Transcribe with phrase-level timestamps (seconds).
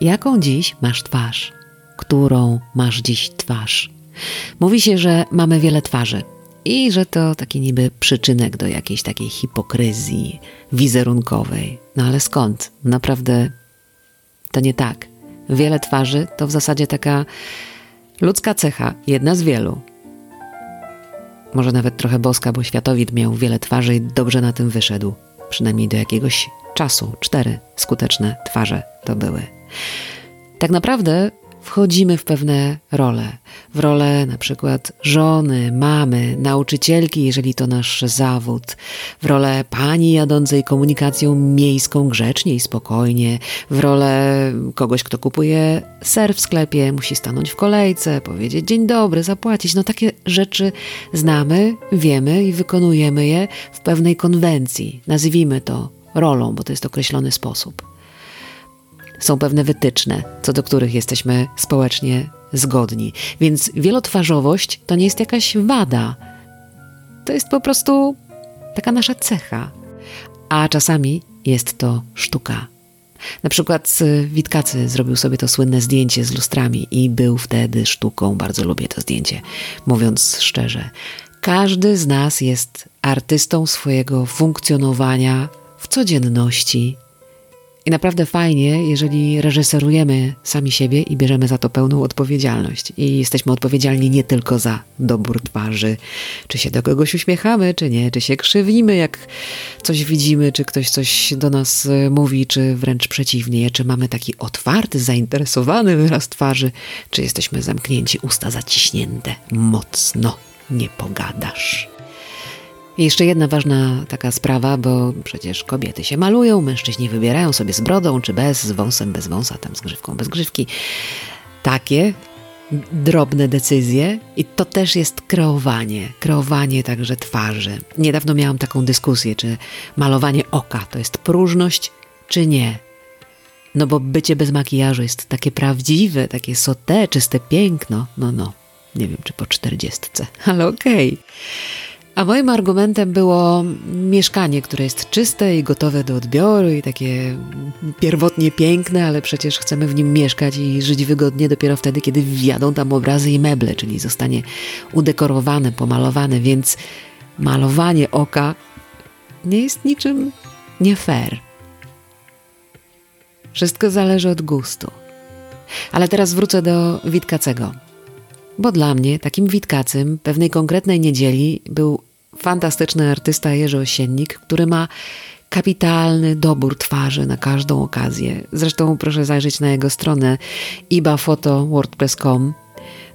[0.00, 1.52] Jaką dziś masz twarz?
[1.96, 3.90] Którą masz dziś twarz?
[4.60, 6.22] Mówi się, że mamy wiele twarzy
[6.64, 10.40] i że to taki niby przyczynek do jakiejś takiej hipokryzji
[10.72, 11.78] wizerunkowej.
[11.96, 12.72] No ale skąd?
[12.84, 13.50] Naprawdę
[14.52, 15.06] to nie tak.
[15.48, 17.24] Wiele twarzy to w zasadzie taka
[18.20, 19.80] ludzka cecha, jedna z wielu.
[21.54, 25.14] Może nawet trochę boska, bo światowid miał wiele twarzy i dobrze na tym wyszedł.
[25.50, 27.12] Przynajmniej do jakiegoś czasu.
[27.20, 29.42] Cztery skuteczne twarze to były.
[30.58, 31.30] Tak naprawdę
[31.62, 33.38] wchodzimy w pewne role.
[33.74, 38.76] W rolę na przykład żony, mamy, nauczycielki, jeżeli to nasz zawód.
[39.22, 43.38] W rolę pani jadącej komunikacją miejską grzecznie i spokojnie.
[43.70, 49.22] W rolę kogoś, kto kupuje ser w sklepie, musi stanąć w kolejce, powiedzieć dzień dobry,
[49.22, 49.74] zapłacić.
[49.74, 50.72] No takie rzeczy
[51.12, 55.00] znamy, wiemy i wykonujemy je w pewnej konwencji.
[55.06, 57.89] Nazwijmy to rolą, bo to jest określony sposób
[59.20, 63.12] są pewne wytyczne, co do których jesteśmy społecznie zgodni.
[63.40, 66.16] Więc wielotwarzowość to nie jest jakaś wada.
[67.24, 68.16] To jest po prostu
[68.74, 69.70] taka nasza cecha.
[70.48, 72.66] A czasami jest to sztuka.
[73.42, 78.34] Na przykład Witkacy zrobił sobie to słynne zdjęcie z lustrami i był wtedy sztuką.
[78.34, 79.40] Bardzo lubię to zdjęcie,
[79.86, 80.90] mówiąc szczerze.
[81.40, 85.48] Każdy z nas jest artystą swojego funkcjonowania
[85.78, 86.96] w codzienności
[87.86, 92.92] i naprawdę fajnie, jeżeli reżyserujemy sami siebie i bierzemy za to pełną odpowiedzialność.
[92.96, 95.96] I jesteśmy odpowiedzialni nie tylko za dobór twarzy,
[96.48, 99.18] czy się do kogoś uśmiechamy, czy nie, czy się krzywimy, jak
[99.82, 104.38] coś widzimy, czy ktoś coś do nas e, mówi, czy wręcz przeciwnie, czy mamy taki
[104.38, 106.72] otwarty, zainteresowany wyraz twarzy,
[107.10, 110.36] czy jesteśmy zamknięci, usta zaciśnięte, mocno
[110.70, 111.99] nie pogadasz.
[113.00, 117.80] I jeszcze jedna ważna taka sprawa, bo przecież kobiety się malują, mężczyźni wybierają sobie z
[117.80, 120.66] brodą czy bez, z wąsem, bez wąsa, tam z grzywką, bez grzywki.
[121.62, 122.14] Takie
[122.92, 127.78] drobne decyzje i to też jest kreowanie, kreowanie także twarzy.
[127.98, 129.56] Niedawno miałam taką dyskusję, czy
[129.96, 131.92] malowanie oka to jest próżność,
[132.28, 132.78] czy nie.
[133.74, 138.06] No bo bycie bez makijażu jest takie prawdziwe, takie sote, czyste piękno.
[138.18, 138.52] No, no,
[138.94, 141.12] nie wiem czy po czterdziestce, ale okej.
[141.12, 141.79] Okay.
[142.14, 147.36] A moim argumentem było mieszkanie, które jest czyste i gotowe do odbioru i takie
[148.00, 152.74] pierwotnie piękne, ale przecież chcemy w nim mieszkać i żyć wygodnie dopiero wtedy, kiedy wjadą
[152.74, 154.42] tam obrazy i meble, czyli zostanie
[154.92, 156.76] udekorowane, pomalowane, więc
[157.38, 158.54] malowanie oka
[159.44, 160.32] nie jest niczym
[160.80, 161.40] nie fair.
[163.52, 164.90] Wszystko zależy od gustu.
[165.92, 167.72] Ale teraz wrócę do Witkacego.
[168.60, 172.00] Bo dla mnie takim Witkacym pewnej konkretnej niedzieli był
[172.38, 174.88] fantastyczny artysta Jerzy Osiennik, który ma
[175.48, 178.46] kapitalny dobór twarzy na każdą okazję.
[178.52, 180.38] Zresztą proszę zajrzeć na jego stronę
[180.90, 182.54] ibafoto.wordpress.com.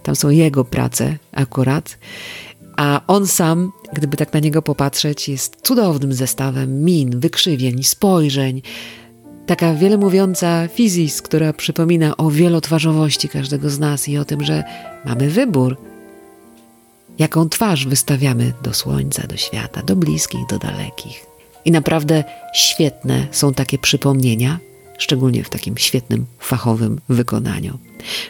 [0.04, 1.98] Tam są jego prace akurat.
[2.78, 8.62] A on sam, gdyby tak na niego popatrzeć, jest cudownym zestawem min, wykrzywień, spojrzeń.
[9.46, 14.64] Taka wiele mówiąca fizis, która przypomina o wielotwarzowości każdego z nas i o tym, że
[15.06, 15.78] mamy wybór–
[17.20, 21.26] jaką twarz wystawiamy do słońca, do świata, do bliskich, do dalekich.
[21.66, 22.24] I naprawdę
[22.54, 24.60] świetne są takie przypomnienia,
[24.98, 27.78] szczególnie w takim świetnym, fachowym wykonaniu.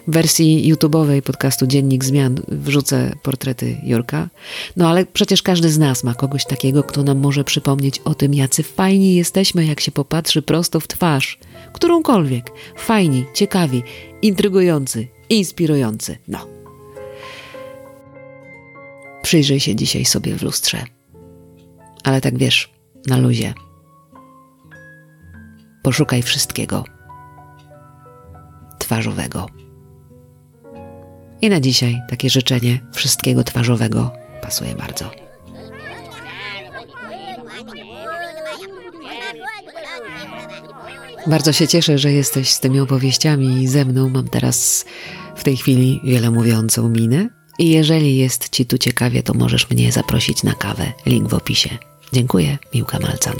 [0.07, 4.29] W wersji YouTube'owej podcastu Dziennik Zmian wrzucę portrety Jurka.
[4.75, 8.33] No ale przecież każdy z nas ma kogoś takiego, kto nam może przypomnieć o tym,
[8.33, 11.39] jacy fajni jesteśmy, jak się popatrzy prosto w twarz.
[11.73, 12.51] Którąkolwiek.
[12.77, 13.83] Fajni, ciekawi,
[14.21, 16.17] intrygujący, inspirujący.
[16.27, 16.47] No.
[19.21, 20.83] Przyjrzyj się dzisiaj sobie w lustrze.
[22.03, 22.69] Ale tak wiesz,
[23.07, 23.53] na luzie.
[25.85, 26.83] Poszukaj wszystkiego
[28.79, 29.45] twarzowego.
[31.41, 35.11] I na dzisiaj takie życzenie wszystkiego twarzowego pasuje bardzo.
[41.27, 44.09] Bardzo się cieszę, że jesteś z tymi opowieściami i ze mną.
[44.09, 44.85] Mam teraz
[45.35, 47.29] w tej chwili wiele mówiącą minę,
[47.59, 50.93] i jeżeli jest Ci tu ciekawie, to możesz mnie zaprosić na kawę.
[51.05, 51.69] Link w opisie.
[52.13, 53.35] Dziękuję, Miłka Malcan.